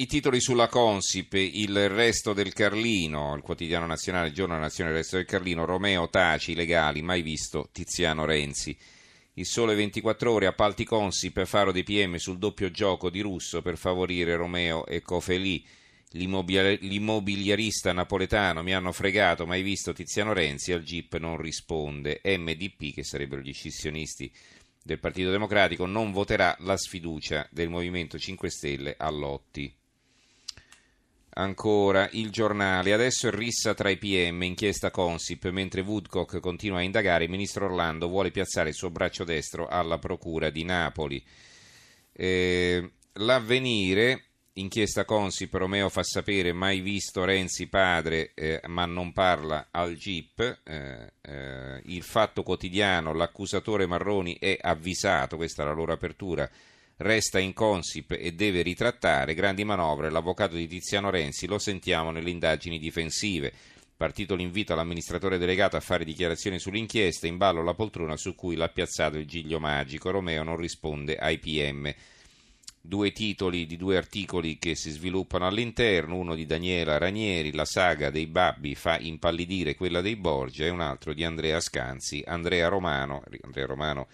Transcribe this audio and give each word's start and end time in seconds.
I 0.00 0.06
titoli 0.06 0.40
sulla 0.40 0.68
Consip, 0.68 1.32
il 1.32 1.88
resto 1.88 2.32
del 2.32 2.52
Carlino, 2.52 3.34
il 3.34 3.42
quotidiano 3.42 3.84
nazionale, 3.84 4.28
il 4.28 4.32
giorno 4.32 4.54
della 4.54 4.66
nazione, 4.66 4.90
il 4.90 4.96
resto 4.96 5.16
del 5.16 5.24
Carlino, 5.24 5.64
Romeo 5.64 6.08
Taci, 6.08 6.54
legali, 6.54 7.02
mai 7.02 7.20
visto 7.20 7.68
Tiziano 7.72 8.24
Renzi. 8.24 8.78
Il 9.34 9.44
sole 9.44 9.74
24 9.74 10.30
ore, 10.30 10.46
appalti 10.46 10.84
Consip, 10.84 11.44
faro 11.46 11.72
dei 11.72 11.82
PM 11.82 12.14
sul 12.14 12.38
doppio 12.38 12.70
gioco 12.70 13.10
di 13.10 13.22
Russo 13.22 13.60
per 13.60 13.76
favorire 13.76 14.36
Romeo 14.36 14.86
e 14.86 15.02
Cofelì. 15.02 15.66
L'immobiliarista 16.10 17.92
napoletano 17.92 18.62
mi 18.62 18.74
hanno 18.74 18.92
fregato, 18.92 19.46
mai 19.46 19.62
visto 19.62 19.92
Tiziano 19.92 20.32
Renzi, 20.32 20.70
al 20.70 20.84
GIP 20.84 21.16
non 21.16 21.38
risponde. 21.38 22.20
MDP, 22.22 22.94
che 22.94 23.02
sarebbero 23.02 23.40
gli 23.40 23.52
scissionisti 23.52 24.30
del 24.80 25.00
Partito 25.00 25.32
Democratico, 25.32 25.86
non 25.86 26.12
voterà 26.12 26.54
la 26.60 26.76
sfiducia 26.76 27.48
del 27.50 27.68
Movimento 27.68 28.16
5 28.16 28.48
Stelle 28.48 28.94
a 28.96 29.10
Lotti. 29.10 29.74
Ancora 31.38 32.08
il 32.12 32.30
giornale, 32.30 32.92
adesso 32.92 33.28
è 33.28 33.30
rissa 33.30 33.72
tra 33.72 33.90
i 33.90 33.96
PM, 33.96 34.42
inchiesta 34.42 34.90
Consip, 34.90 35.48
mentre 35.50 35.82
Woodcock 35.82 36.40
continua 36.40 36.78
a 36.78 36.82
indagare, 36.82 37.24
il 37.24 37.30
ministro 37.30 37.66
Orlando 37.66 38.08
vuole 38.08 38.32
piazzare 38.32 38.70
il 38.70 38.74
suo 38.74 38.90
braccio 38.90 39.22
destro 39.22 39.68
alla 39.68 39.98
Procura 39.98 40.50
di 40.50 40.64
Napoli. 40.64 41.24
Eh, 42.12 42.90
l'avvenire, 43.12 44.24
inchiesta 44.54 45.04
Consip, 45.04 45.54
Romeo 45.54 45.88
fa 45.88 46.02
sapere 46.02 46.52
mai 46.52 46.80
visto 46.80 47.24
Renzi 47.24 47.68
padre 47.68 48.32
eh, 48.34 48.60
ma 48.66 48.84
non 48.86 49.12
parla 49.12 49.68
al 49.70 49.94
GIP, 49.94 50.40
eh, 50.64 51.12
eh, 51.20 51.80
il 51.84 52.02
fatto 52.02 52.42
quotidiano, 52.42 53.12
l'accusatore 53.12 53.86
Marroni 53.86 54.38
è 54.40 54.58
avvisato, 54.60 55.36
questa 55.36 55.62
è 55.62 55.66
la 55.66 55.72
loro 55.72 55.92
apertura, 55.92 56.50
resta 56.98 57.38
in 57.38 57.52
Consip 57.52 58.12
e 58.12 58.32
deve 58.32 58.62
ritrattare 58.62 59.34
grandi 59.34 59.64
manovre. 59.64 60.10
L'avvocato 60.10 60.56
di 60.56 60.66
Tiziano 60.66 61.10
Renzi 61.10 61.46
lo 61.46 61.58
sentiamo 61.58 62.10
nelle 62.10 62.30
indagini 62.30 62.78
difensive. 62.78 63.52
Partito 63.96 64.36
l'invito 64.36 64.72
all'amministratore 64.72 65.38
delegato 65.38 65.76
a 65.76 65.80
fare 65.80 66.04
dichiarazioni 66.04 66.58
sull'inchiesta, 66.60 67.26
in 67.26 67.36
ballo 67.36 67.64
la 67.64 67.74
poltrona 67.74 68.16
su 68.16 68.34
cui 68.34 68.54
l'ha 68.54 68.68
piazzato 68.68 69.18
il 69.18 69.26
giglio 69.26 69.58
magico. 69.58 70.10
Romeo 70.10 70.44
non 70.44 70.56
risponde 70.56 71.16
ai 71.16 71.38
PM. 71.38 71.92
Due 72.80 73.10
titoli 73.10 73.66
di 73.66 73.76
due 73.76 73.96
articoli 73.96 74.56
che 74.56 74.76
si 74.76 74.90
sviluppano 74.90 75.46
all'interno, 75.46 76.16
uno 76.16 76.34
di 76.34 76.46
Daniela 76.46 76.96
Ranieri, 76.96 77.52
La 77.52 77.64
saga 77.64 78.10
dei 78.10 78.26
babbi 78.26 78.76
fa 78.76 78.98
impallidire 78.98 79.74
quella 79.74 80.00
dei 80.00 80.16
Borgia, 80.16 80.66
e 80.66 80.70
un 80.70 80.80
altro 80.80 81.12
di 81.12 81.24
Andrea 81.24 81.60
Scanzi, 81.60 82.22
Andrea 82.24 82.68
Romano, 82.68 83.22
Andrea 83.42 83.66
Romano 83.66 84.06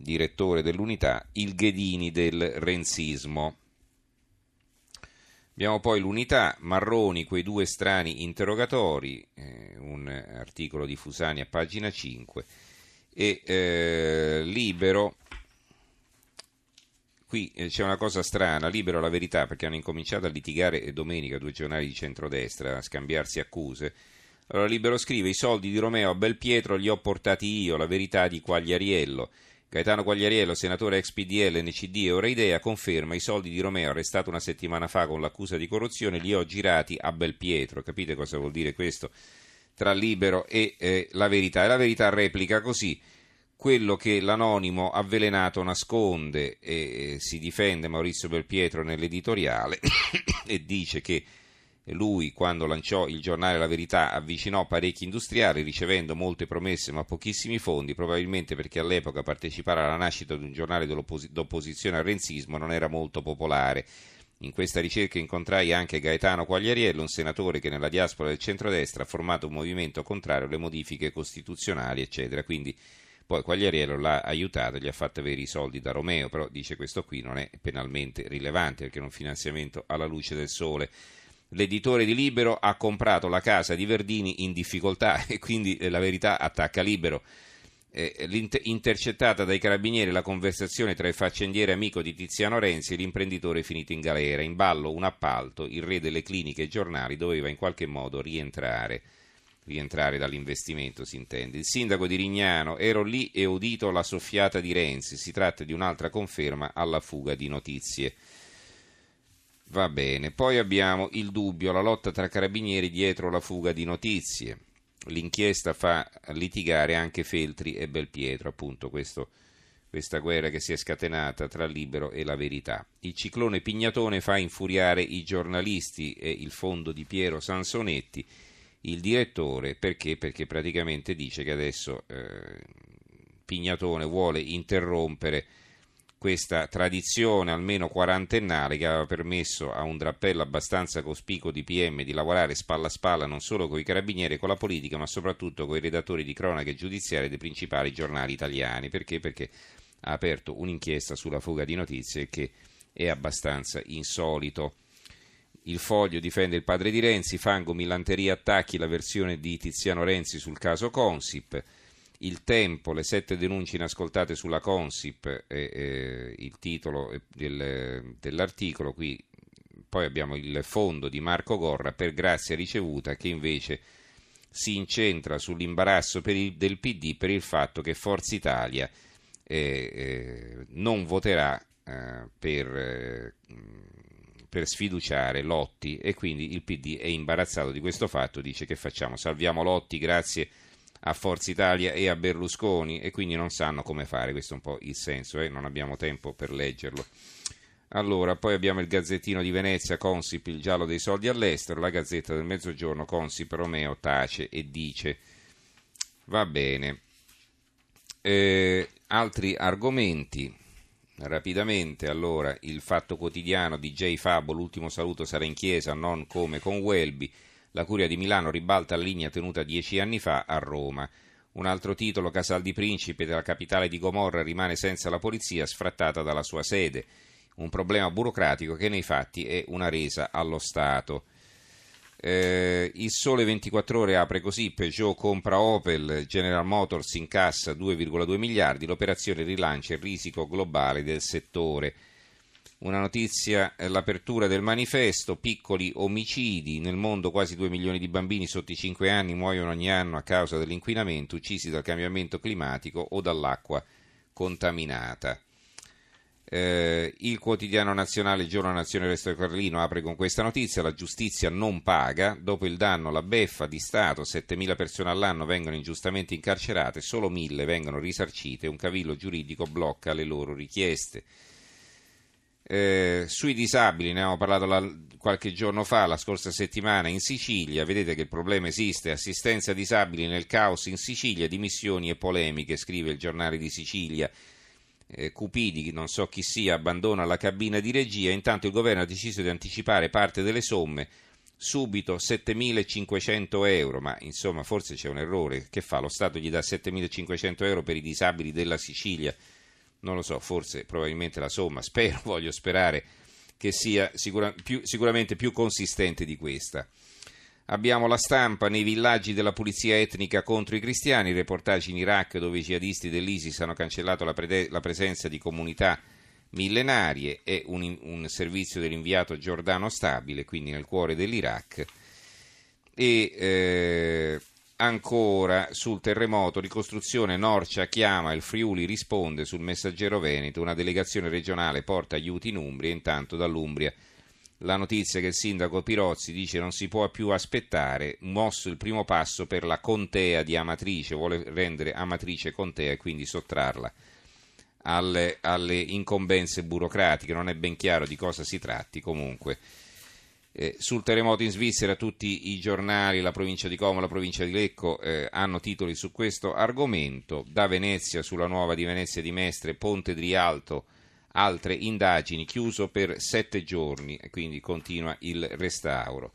direttore 0.00 0.62
dell'unità, 0.62 1.26
il 1.32 1.54
Ghedini 1.54 2.10
del 2.10 2.50
renzismo. 2.56 3.56
Abbiamo 5.52 5.80
poi 5.80 6.00
l'unità, 6.00 6.56
Marroni, 6.60 7.24
quei 7.24 7.42
due 7.42 7.66
strani 7.66 8.22
interrogatori, 8.22 9.26
eh, 9.34 9.76
un 9.78 10.08
articolo 10.08 10.86
di 10.86 10.96
Fusani 10.96 11.40
a 11.42 11.46
pagina 11.46 11.90
5, 11.90 12.44
e 13.12 13.42
eh, 13.44 14.42
Libero, 14.44 15.16
qui 17.26 17.52
eh, 17.54 17.66
c'è 17.66 17.84
una 17.84 17.98
cosa 17.98 18.22
strana, 18.22 18.68
Libero 18.68 19.00
la 19.00 19.10
verità, 19.10 19.46
perché 19.46 19.66
hanno 19.66 19.74
incominciato 19.74 20.26
a 20.26 20.30
litigare 20.30 20.92
domenica 20.92 21.38
due 21.38 21.52
giornali 21.52 21.86
di 21.86 21.94
centrodestra, 21.94 22.78
a 22.78 22.82
scambiarsi 22.82 23.38
accuse. 23.38 23.92
Allora 24.46 24.66
Libero 24.66 24.96
scrive, 24.96 25.28
i 25.28 25.34
soldi 25.34 25.70
di 25.70 25.78
Romeo 25.78 26.10
a 26.10 26.14
Belpietro 26.14 26.76
li 26.76 26.88
ho 26.88 26.96
portati 26.96 27.46
io, 27.62 27.76
la 27.76 27.86
verità 27.86 28.26
di 28.28 28.40
Quagliariello. 28.40 29.30
Gaetano 29.72 30.02
Quagliariello, 30.02 30.52
senatore 30.56 30.98
ex 30.98 31.12
PDL, 31.12 31.62
NCD 31.62 32.06
e 32.06 32.10
ora 32.10 32.26
Idea, 32.26 32.58
conferma 32.58 33.14
i 33.14 33.20
soldi 33.20 33.50
di 33.50 33.60
Romeo 33.60 33.90
arrestato 33.90 34.28
una 34.28 34.40
settimana 34.40 34.88
fa 34.88 35.06
con 35.06 35.20
l'accusa 35.20 35.56
di 35.56 35.68
corruzione 35.68 36.18
li 36.18 36.34
ho 36.34 36.44
girati 36.44 36.96
a 37.00 37.12
Belpietro. 37.12 37.80
Capite 37.80 38.16
cosa 38.16 38.36
vuol 38.36 38.50
dire 38.50 38.74
questo? 38.74 39.12
Tra 39.72 39.92
libero 39.92 40.44
e 40.48 40.74
eh, 40.76 41.08
la 41.12 41.28
verità. 41.28 41.62
E 41.62 41.68
la 41.68 41.76
verità 41.76 42.08
replica 42.08 42.60
così 42.60 43.00
quello 43.54 43.94
che 43.94 44.20
l'anonimo 44.20 44.90
avvelenato 44.90 45.62
nasconde 45.62 46.58
e 46.58 47.18
si 47.20 47.38
difende 47.38 47.86
Maurizio 47.86 48.28
Belpietro 48.28 48.82
nell'editoriale 48.82 49.78
e 50.46 50.64
dice 50.64 51.00
che 51.00 51.22
lui, 51.86 52.32
quando 52.32 52.66
lanciò 52.66 53.08
il 53.08 53.20
giornale 53.20 53.58
La 53.58 53.66
Verità, 53.66 54.12
avvicinò 54.12 54.66
parecchi 54.66 55.04
industriali 55.04 55.62
ricevendo 55.62 56.14
molte 56.14 56.46
promesse 56.46 56.92
ma 56.92 57.04
pochissimi 57.04 57.58
fondi, 57.58 57.94
probabilmente 57.94 58.54
perché 58.54 58.78
all'epoca 58.78 59.22
partecipare 59.22 59.80
alla 59.80 59.96
nascita 59.96 60.36
di 60.36 60.44
un 60.44 60.52
giornale 60.52 60.86
d'opposizione 60.86 61.96
al 61.96 62.04
renzismo 62.04 62.58
non 62.58 62.72
era 62.72 62.88
molto 62.88 63.22
popolare. 63.22 63.86
In 64.42 64.52
questa 64.52 64.80
ricerca 64.80 65.18
incontrai 65.18 65.72
anche 65.72 66.00
Gaetano 66.00 66.46
Quagliariello, 66.46 67.02
un 67.02 67.08
senatore 67.08 67.60
che 67.60 67.68
nella 67.68 67.90
diaspora 67.90 68.30
del 68.30 68.38
centrodestra 68.38 69.02
ha 69.02 69.06
formato 69.06 69.46
un 69.46 69.52
movimento 69.52 70.02
contrario 70.02 70.46
alle 70.46 70.56
modifiche 70.56 71.12
costituzionali, 71.12 72.00
eccetera. 72.00 72.42
Quindi 72.42 72.74
poi 73.26 73.42
Quagliariello 73.42 73.98
l'ha 73.98 74.22
aiutato, 74.22 74.78
gli 74.78 74.88
ha 74.88 74.92
fatto 74.92 75.20
avere 75.20 75.42
i 75.42 75.46
soldi 75.46 75.80
da 75.80 75.92
Romeo, 75.92 76.30
però 76.30 76.48
dice 76.48 76.76
questo 76.76 77.04
qui 77.04 77.20
non 77.20 77.36
è 77.36 77.50
penalmente 77.60 78.26
rilevante 78.28 78.84
perché 78.84 78.98
è 78.98 79.02
un 79.02 79.10
finanziamento 79.10 79.84
alla 79.86 80.06
luce 80.06 80.34
del 80.34 80.48
sole 80.48 80.88
l'editore 81.50 82.04
di 82.04 82.14
Libero 82.14 82.56
ha 82.56 82.74
comprato 82.76 83.28
la 83.28 83.40
casa 83.40 83.74
di 83.74 83.86
Verdini 83.86 84.44
in 84.44 84.52
difficoltà 84.52 85.24
e 85.28 85.38
quindi 85.38 85.76
eh, 85.76 85.88
la 85.88 85.98
verità 85.98 86.38
attacca 86.38 86.82
Libero. 86.82 87.22
Eh, 87.92 88.48
intercettata 88.62 89.44
dai 89.44 89.58
carabinieri 89.58 90.12
la 90.12 90.22
conversazione 90.22 90.94
tra 90.94 91.08
il 91.08 91.14
faccendiere 91.14 91.72
amico 91.72 92.02
di 92.02 92.14
Tiziano 92.14 92.60
Renzi 92.60 92.94
e 92.94 92.96
l'imprenditore 92.96 93.64
finito 93.64 93.92
in 93.92 94.00
galera. 94.00 94.42
In 94.42 94.54
ballo 94.54 94.92
un 94.92 95.02
appalto, 95.02 95.66
il 95.66 95.82
re 95.82 95.98
delle 95.98 96.22
cliniche 96.22 96.62
e 96.62 96.68
giornali 96.68 97.16
doveva 97.16 97.48
in 97.48 97.56
qualche 97.56 97.86
modo 97.86 98.20
rientrare. 98.20 99.02
Rientrare 99.64 100.18
dall'investimento, 100.18 101.04
si 101.04 101.16
intende. 101.16 101.58
Il 101.58 101.64
sindaco 101.64 102.06
di 102.06 102.14
Rignano, 102.14 102.78
ero 102.78 103.02
lì 103.02 103.30
e 103.32 103.44
udito 103.44 103.90
la 103.90 104.04
soffiata 104.04 104.60
di 104.60 104.72
Renzi. 104.72 105.16
Si 105.16 105.32
tratta 105.32 105.64
di 105.64 105.72
un'altra 105.72 106.10
conferma 106.10 106.70
alla 106.72 107.00
fuga 107.00 107.34
di 107.34 107.48
notizie. 107.48 108.14
Va 109.70 109.88
bene, 109.88 110.32
poi 110.32 110.58
abbiamo 110.58 111.08
il 111.12 111.30
dubbio, 111.30 111.70
la 111.70 111.80
lotta 111.80 112.10
tra 112.10 112.26
carabinieri 112.26 112.90
dietro 112.90 113.30
la 113.30 113.38
fuga 113.38 113.70
di 113.70 113.84
notizie. 113.84 114.58
L'inchiesta 115.06 115.74
fa 115.74 116.10
litigare 116.30 116.96
anche 116.96 117.22
Feltri 117.22 117.74
e 117.74 117.86
Belpietro, 117.86 118.48
appunto 118.48 118.90
questo, 118.90 119.28
questa 119.88 120.18
guerra 120.18 120.50
che 120.50 120.58
si 120.58 120.72
è 120.72 120.76
scatenata 120.76 121.46
tra 121.46 121.66
Libero 121.66 122.10
e 122.10 122.24
la 122.24 122.34
Verità. 122.34 122.84
Il 122.98 123.14
ciclone 123.14 123.60
Pignatone 123.60 124.20
fa 124.20 124.36
infuriare 124.38 125.02
i 125.02 125.22
giornalisti 125.22 126.14
e 126.14 126.30
il 126.30 126.50
fondo 126.50 126.90
di 126.90 127.04
Piero 127.04 127.38
Sansonetti, 127.38 128.26
il 128.82 128.98
direttore, 128.98 129.76
perché? 129.76 130.16
Perché 130.16 130.46
praticamente 130.46 131.14
dice 131.14 131.44
che 131.44 131.52
adesso 131.52 132.02
eh, 132.08 132.58
Pignatone 133.44 134.04
vuole 134.04 134.40
interrompere 134.40 135.46
questa 136.20 136.66
tradizione 136.66 137.50
almeno 137.50 137.88
quarantennale 137.88 138.76
che 138.76 138.84
aveva 138.84 139.06
permesso 139.06 139.72
a 139.72 139.84
un 139.84 139.96
drappello 139.96 140.42
abbastanza 140.42 141.00
cospicuo 141.00 141.50
di 141.50 141.64
PM 141.64 142.02
di 142.02 142.12
lavorare 142.12 142.54
spalla 142.54 142.88
a 142.88 142.90
spalla 142.90 143.24
non 143.24 143.40
solo 143.40 143.68
con 143.68 143.78
i 143.78 143.84
carabinieri 143.84 144.34
e 144.34 144.38
con 144.38 144.50
la 144.50 144.56
politica, 144.56 144.98
ma 144.98 145.06
soprattutto 145.06 145.64
con 145.64 145.78
i 145.78 145.80
redattori 145.80 146.22
di 146.22 146.34
cronache 146.34 146.74
giudiziarie 146.74 147.30
dei 147.30 147.38
principali 147.38 147.90
giornali 147.94 148.34
italiani. 148.34 148.90
Perché? 148.90 149.18
Perché 149.18 149.48
ha 150.00 150.12
aperto 150.12 150.60
un'inchiesta 150.60 151.14
sulla 151.14 151.40
fuga 151.40 151.64
di 151.64 151.74
notizie 151.74 152.28
che 152.28 152.50
è 152.92 153.08
abbastanza 153.08 153.80
insolito. 153.86 154.74
Il 155.62 155.78
foglio 155.78 156.20
difende 156.20 156.54
il 156.54 156.64
padre 156.64 156.90
di 156.90 157.00
Renzi, 157.00 157.38
Fango, 157.38 157.72
Millanteria 157.72 158.34
attacchi 158.34 158.76
la 158.76 158.86
versione 158.86 159.40
di 159.40 159.56
Tiziano 159.56 160.04
Renzi 160.04 160.38
sul 160.38 160.58
caso 160.58 160.90
Consip 160.90 161.64
il 162.22 162.44
tempo, 162.44 162.92
le 162.92 163.02
sette 163.02 163.36
denunce 163.36 163.76
inascoltate 163.76 164.34
sulla 164.34 164.60
Consip, 164.60 165.26
eh, 165.26 165.44
eh, 165.48 166.34
il 166.38 166.58
titolo 166.58 167.12
del, 167.28 168.16
dell'articolo, 168.18 168.92
qui 168.92 169.22
poi 169.88 170.04
abbiamo 170.04 170.36
il 170.36 170.60
fondo 170.62 171.08
di 171.08 171.20
Marco 171.20 171.56
Gorra 171.58 171.92
per 171.92 172.14
grazia 172.14 172.54
ricevuta 172.54 173.16
che 173.16 173.28
invece 173.28 173.80
si 174.48 174.76
incentra 174.76 175.38
sull'imbarazzo 175.38 176.22
il, 176.24 176.54
del 176.54 176.78
PD 176.78 177.16
per 177.16 177.30
il 177.30 177.42
fatto 177.42 177.82
che 177.82 177.94
Forza 177.94 178.34
Italia 178.34 178.88
eh, 179.42 179.90
eh 179.92 180.66
non 180.70 181.04
voterà 181.04 181.60
eh, 181.82 182.28
per, 182.38 182.66
eh, 182.76 183.34
per 184.48 184.66
sfiduciare 184.66 185.42
Lotti 185.42 185.96
e 185.96 186.14
quindi 186.14 186.52
il 186.52 186.62
PD 186.62 186.98
è 186.98 187.06
imbarazzato 187.06 187.72
di 187.72 187.80
questo 187.80 188.06
fatto, 188.06 188.40
dice 188.40 188.66
che 188.66 188.76
facciamo, 188.76 189.16
salviamo 189.16 189.62
Lotti 189.62 189.98
grazie 189.98 190.42
a 190.42 190.69
a 191.00 191.14
Forza 191.14 191.50
Italia 191.50 191.92
e 191.92 192.08
a 192.08 192.16
Berlusconi 192.16 193.00
e 193.00 193.10
quindi 193.10 193.34
non 193.34 193.50
sanno 193.50 193.82
come 193.82 194.04
fare, 194.04 194.32
questo 194.32 194.52
è 194.52 194.56
un 194.56 194.62
po' 194.62 194.78
il 194.82 194.94
senso, 194.94 195.40
eh? 195.40 195.48
non 195.48 195.64
abbiamo 195.64 195.96
tempo 195.96 196.32
per 196.32 196.52
leggerlo. 196.52 197.04
Allora, 197.92 198.36
poi 198.36 198.54
abbiamo 198.54 198.80
il 198.80 198.86
Gazzettino 198.86 199.42
di 199.42 199.50
Venezia, 199.50 199.96
Consip, 199.96 200.46
il 200.46 200.60
giallo 200.60 200.84
dei 200.84 201.00
soldi 201.00 201.26
all'estero, 201.26 201.80
la 201.80 201.90
Gazzetta 201.90 202.34
del 202.34 202.44
Mezzogiorno, 202.44 203.04
Consip, 203.04 203.50
Romeo, 203.52 203.96
tace 203.98 204.48
e 204.48 204.70
dice, 204.70 205.18
va 206.26 206.46
bene. 206.46 207.00
Eh, 208.20 208.88
altri 209.08 209.56
argomenti, 209.56 210.54
rapidamente. 211.16 212.06
Allora, 212.06 212.56
il 212.60 212.80
fatto 212.80 213.16
quotidiano 213.16 213.76
di 213.76 213.92
J. 213.92 214.14
Fabo, 214.16 214.52
l'ultimo 214.52 214.88
saluto 214.88 215.24
sarà 215.24 215.44
in 215.44 215.54
chiesa, 215.54 215.92
non 215.92 216.28
come 216.28 216.60
con 216.60 216.78
Welby. 216.78 217.32
La 217.72 217.84
Curia 217.84 218.08
di 218.08 218.16
Milano 218.16 218.50
ribalta 218.50 218.96
la 218.96 219.02
linea 219.02 219.30
tenuta 219.30 219.62
dieci 219.62 220.00
anni 220.00 220.18
fa 220.18 220.44
a 220.46 220.58
Roma. 220.58 221.08
Un 221.52 221.66
altro 221.66 221.94
titolo, 221.94 222.30
Casal 222.30 222.62
di 222.62 222.72
Principe 222.72 223.24
della 223.24 223.42
capitale 223.42 223.88
di 223.88 223.98
Gomorra 223.98 224.42
rimane 224.42 224.74
senza 224.74 225.08
la 225.08 225.18
polizia, 225.18 225.66
sfrattata 225.66 226.22
dalla 226.22 226.42
sua 226.42 226.62
sede. 226.64 227.04
Un 227.56 227.68
problema 227.68 228.10
burocratico 228.10 228.74
che 228.74 228.88
nei 228.88 229.02
fatti 229.02 229.46
è 229.46 229.64
una 229.68 229.88
resa 229.88 230.30
allo 230.32 230.58
Stato. 230.58 231.24
Eh, 232.16 232.90
il 232.94 233.10
Sole 233.10 233.44
24 233.44 234.00
Ore 234.00 234.16
apre 234.16 234.40
così: 234.40 234.72
Peugeot 234.72 235.16
compra 235.16 235.60
Opel, 235.60 236.24
General 236.26 236.66
Motors 236.66 237.14
incassa 237.14 237.72
2,2 237.72 238.36
miliardi, 238.36 238.86
l'operazione 238.86 239.42
rilancia 239.42 239.94
il 239.94 240.00
risico 240.00 240.46
globale 240.46 241.02
del 241.02 241.20
settore. 241.20 241.94
Una 242.82 242.98
notizia, 242.98 243.76
eh, 243.76 243.88
l'apertura 243.88 244.46
del 244.46 244.62
manifesto, 244.62 245.36
piccoli 245.36 245.92
omicidi, 245.96 246.80
nel 246.80 246.96
mondo 246.96 247.30
quasi 247.30 247.54
2 247.54 247.68
milioni 247.68 247.98
di 247.98 248.08
bambini 248.08 248.46
sotto 248.46 248.72
i 248.72 248.74
5 248.74 249.10
anni 249.10 249.34
muoiono 249.34 249.68
ogni 249.68 249.90
anno 249.90 250.16
a 250.16 250.22
causa 250.22 250.56
dell'inquinamento, 250.56 251.36
uccisi 251.36 251.68
dal 251.68 251.82
cambiamento 251.82 252.40
climatico 252.40 253.06
o 253.10 253.20
dall'acqua 253.20 253.84
contaminata. 254.32 255.38
Eh, 256.42 257.12
il 257.18 257.38
quotidiano 257.38 257.92
nazionale 257.92 258.46
Giorno 258.46 258.72
Nazione 258.72 259.08
Resto 259.08 259.34
Carlino 259.34 259.82
apre 259.82 260.00
con 260.00 260.16
questa 260.16 260.42
notizia: 260.42 260.80
la 260.80 260.94
giustizia 260.94 261.50
non 261.50 261.82
paga. 261.82 262.34
Dopo 262.40 262.64
il 262.64 262.78
danno, 262.78 263.10
la 263.10 263.22
beffa 263.22 263.66
di 263.66 263.78
Stato, 263.78 264.22
7.000 264.22 264.74
persone 264.74 265.10
all'anno 265.10 265.44
vengono 265.44 265.76
ingiustamente 265.76 266.32
incarcerate, 266.32 267.02
solo 267.02 267.30
1.000 267.30 267.66
vengono 267.66 267.98
risarcite. 267.98 268.66
Un 268.66 268.76
cavillo 268.76 269.16
giuridico 269.16 269.66
blocca 269.66 270.14
le 270.14 270.24
loro 270.24 270.54
richieste. 270.54 271.24
Eh, 272.72 273.24
sui 273.26 273.52
disabili, 273.52 274.12
ne 274.12 274.20
abbiamo 274.20 274.36
parlato 274.36 274.64
la, 274.64 274.88
qualche 275.18 275.52
giorno 275.52 275.82
fa, 275.82 276.06
la 276.06 276.16
scorsa 276.16 276.52
settimana 276.52 277.08
in 277.08 277.18
Sicilia. 277.18 277.84
Vedete 277.84 278.14
che 278.14 278.22
il 278.22 278.28
problema 278.28 278.68
esiste: 278.68 279.10
assistenza 279.10 279.72
disabili 279.72 280.28
nel 280.28 280.46
caos 280.46 280.86
in 280.86 280.96
Sicilia, 280.96 281.48
dimissioni 281.48 282.10
e 282.10 282.16
polemiche, 282.16 282.76
scrive 282.76 283.10
il 283.10 283.18
giornale 283.18 283.58
di 283.58 283.70
Sicilia 283.70 284.30
eh, 285.12 285.32
Cupidi, 285.32 285.90
non 285.92 286.06
so 286.06 286.28
chi 286.28 286.42
sia, 286.42 286.74
abbandona 286.74 287.24
la 287.24 287.36
cabina 287.36 287.80
di 287.80 287.90
regia, 287.90 288.30
intanto 288.30 288.66
il 288.66 288.72
governo 288.72 289.02
ha 289.02 289.06
deciso 289.06 289.42
di 289.42 289.48
anticipare 289.48 290.08
parte 290.08 290.42
delle 290.42 290.62
somme, 290.62 291.08
subito 291.56 292.16
7.500 292.16 293.66
euro, 293.66 294.00
ma 294.00 294.16
insomma 294.20 294.62
forse 294.62 294.94
c'è 294.94 295.08
un 295.08 295.18
errore, 295.18 295.66
che 295.70 295.80
fa? 295.80 295.98
Lo 295.98 296.08
Stato 296.08 296.38
gli 296.38 296.50
dà 296.50 296.60
7.500 296.60 297.64
euro 297.64 297.82
per 297.82 297.96
i 297.96 298.00
disabili 298.00 298.52
della 298.52 298.78
Sicilia, 298.78 299.34
non 300.00 300.14
lo 300.14 300.22
so, 300.22 300.38
forse 300.38 300.84
probabilmente 300.84 301.40
la 301.40 301.48
somma, 301.48 301.82
spero, 301.82 302.20
voglio 302.24 302.52
sperare 302.52 303.04
che 303.56 303.72
sia 303.72 304.10
sicura, 304.14 304.54
più, 304.62 304.80
sicuramente 304.84 305.36
più 305.36 305.52
consistente 305.52 306.24
di 306.24 306.36
questa. 306.36 306.88
Abbiamo 307.66 308.08
la 308.08 308.16
stampa 308.16 308.68
nei 308.68 308.82
villaggi 308.82 309.32
della 309.32 309.52
pulizia 309.52 309.96
etnica 309.96 310.42
contro 310.42 310.74
i 310.74 310.80
cristiani, 310.80 311.32
reportaggi 311.32 311.90
in 311.90 311.98
Iraq 311.98 312.38
dove 312.38 312.58
i 312.58 312.62
jihadisti 312.62 313.10
dell'ISIS 313.10 313.60
hanno 313.60 313.74
cancellato 313.74 314.24
la, 314.24 314.32
pre- 314.32 314.68
la 314.70 314.80
presenza 314.80 315.28
di 315.28 315.38
comunità 315.38 316.00
millenarie 316.50 317.42
e 317.44 317.62
un, 317.66 317.96
un, 318.00 318.26
servizio 318.28 318.80
dell'inviato 318.80 319.38
Giordano 319.38 319.88
Stabile, 319.88 320.44
quindi 320.44 320.70
nel 320.70 320.84
cuore 320.84 321.14
dell'Iraq. 321.14 321.84
E 322.92 323.32
eh, 323.36 324.40
ancora 324.80 325.68
sul 325.72 326.00
terremoto, 326.00 326.58
ricostruzione 326.58 327.36
Norcia 327.36 327.86
chiama, 327.86 328.32
il 328.32 328.40
Friuli 328.40 328.86
risponde 328.86 329.44
sul 329.44 329.60
messaggero 329.60 330.18
Veneto, 330.18 330.60
una 330.60 330.74
delegazione 330.74 331.28
regionale 331.28 331.82
porta 331.82 332.16
aiuti 332.16 332.48
in 332.48 332.56
Umbria, 332.56 332.90
intanto 332.90 333.36
dall'Umbria. 333.36 333.92
La 334.62 334.76
notizia 334.76 335.20
che 335.20 335.28
il 335.28 335.34
sindaco 335.34 335.82
Pirozzi 335.82 336.32
dice 336.32 336.58
non 336.58 336.72
si 336.72 336.88
può 336.88 337.08
più 337.10 337.28
aspettare, 337.28 338.16
mosso 338.20 338.68
il 338.68 338.76
primo 338.76 339.04
passo 339.04 339.46
per 339.46 339.64
la 339.64 339.78
contea 339.78 340.42
di 340.42 340.56
Amatrice, 340.56 341.14
vuole 341.14 341.44
rendere 341.46 341.92
Amatrice 341.92 342.52
contea 342.52 342.92
e 342.92 342.96
quindi 342.96 343.26
sottrarla 343.26 343.92
alle, 344.82 345.38
alle 345.42 345.78
incombenze 345.78 346.62
burocratiche, 346.64 347.32
non 347.32 347.48
è 347.48 347.54
ben 347.54 347.76
chiaro 347.76 348.06
di 348.06 348.16
cosa 348.16 348.44
si 348.44 348.58
tratti 348.58 349.00
comunque. 349.00 349.58
Eh, 350.52 350.74
sul 350.78 351.04
terremoto 351.04 351.44
in 351.44 351.50
Svizzera 351.50 351.94
tutti 351.94 352.50
i 352.50 352.58
giornali, 352.58 353.20
la 353.20 353.30
provincia 353.30 353.68
di 353.68 353.76
Como, 353.76 354.00
la 354.00 354.08
provincia 354.08 354.44
di 354.44 354.50
Lecco 354.50 354.98
eh, 355.00 355.28
hanno 355.30 355.60
titoli 355.60 355.94
su 355.94 356.10
questo 356.10 356.54
argomento, 356.54 357.44
da 357.48 357.68
Venezia 357.68 358.22
sulla 358.22 358.48
nuova 358.48 358.74
di 358.74 358.84
Venezia 358.84 359.22
di 359.22 359.30
Mestre, 359.30 359.74
Ponte 359.74 360.12
di 360.12 360.22
Rialto, 360.22 360.86
altre 361.32 361.74
indagini, 361.74 362.44
chiuso 362.44 362.88
per 362.88 363.20
sette 363.20 363.62
giorni 363.62 364.16
e 364.16 364.30
quindi 364.30 364.58
continua 364.58 365.14
il 365.20 365.46
restauro. 365.52 366.32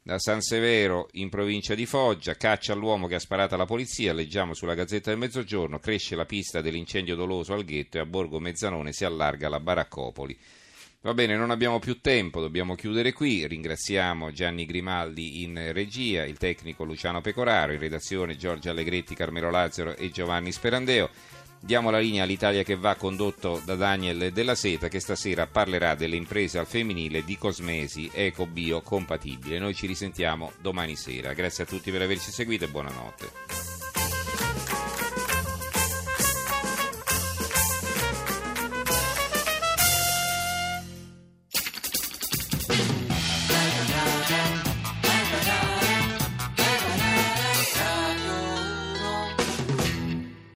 Da 0.00 0.20
San 0.20 0.40
Severo 0.40 1.08
in 1.14 1.28
provincia 1.28 1.74
di 1.74 1.84
Foggia, 1.84 2.36
caccia 2.36 2.72
all'uomo 2.72 3.08
che 3.08 3.16
ha 3.16 3.18
sparato 3.18 3.56
alla 3.56 3.64
polizia, 3.64 4.12
leggiamo 4.12 4.54
sulla 4.54 4.74
Gazzetta 4.74 5.10
del 5.10 5.18
Mezzogiorno, 5.18 5.80
cresce 5.80 6.14
la 6.14 6.24
pista 6.24 6.60
dell'incendio 6.60 7.16
doloso 7.16 7.52
al 7.52 7.64
ghetto 7.64 7.96
e 7.96 8.00
a 8.02 8.06
Borgo 8.06 8.38
Mezzanone 8.38 8.92
si 8.92 9.04
allarga 9.04 9.48
la 9.48 9.58
baraccopoli. 9.58 10.38
Va 11.06 11.14
bene, 11.14 11.36
non 11.36 11.52
abbiamo 11.52 11.78
più 11.78 12.00
tempo, 12.00 12.40
dobbiamo 12.40 12.74
chiudere 12.74 13.12
qui. 13.12 13.46
Ringraziamo 13.46 14.32
Gianni 14.32 14.66
Grimaldi 14.66 15.44
in 15.44 15.70
regia, 15.72 16.24
il 16.24 16.36
tecnico 16.36 16.82
Luciano 16.82 17.20
Pecoraro, 17.20 17.72
in 17.72 17.78
redazione 17.78 18.36
Giorgio 18.36 18.70
Allegretti, 18.70 19.14
Carmelo 19.14 19.48
Lazzaro 19.48 19.94
e 19.94 20.10
Giovanni 20.10 20.50
Sperandeo. 20.50 21.08
Diamo 21.60 21.90
la 21.90 22.00
linea 22.00 22.24
all'Italia 22.24 22.64
che 22.64 22.74
va 22.74 22.96
condotto 22.96 23.62
da 23.64 23.76
Daniel 23.76 24.32
Della 24.32 24.56
Seta 24.56 24.88
che 24.88 24.98
stasera 24.98 25.46
parlerà 25.46 25.94
delle 25.94 26.16
imprese 26.16 26.58
al 26.58 26.66
femminile 26.66 27.22
di 27.22 27.38
cosmesi 27.38 28.10
eco-bio 28.12 28.80
compatibile. 28.80 29.60
Noi 29.60 29.74
ci 29.74 29.86
risentiamo 29.86 30.54
domani 30.60 30.96
sera. 30.96 31.34
Grazie 31.34 31.62
a 31.62 31.66
tutti 31.68 31.92
per 31.92 32.02
averci 32.02 32.32
seguito 32.32 32.64
e 32.64 32.68
buonanotte. 32.68 33.75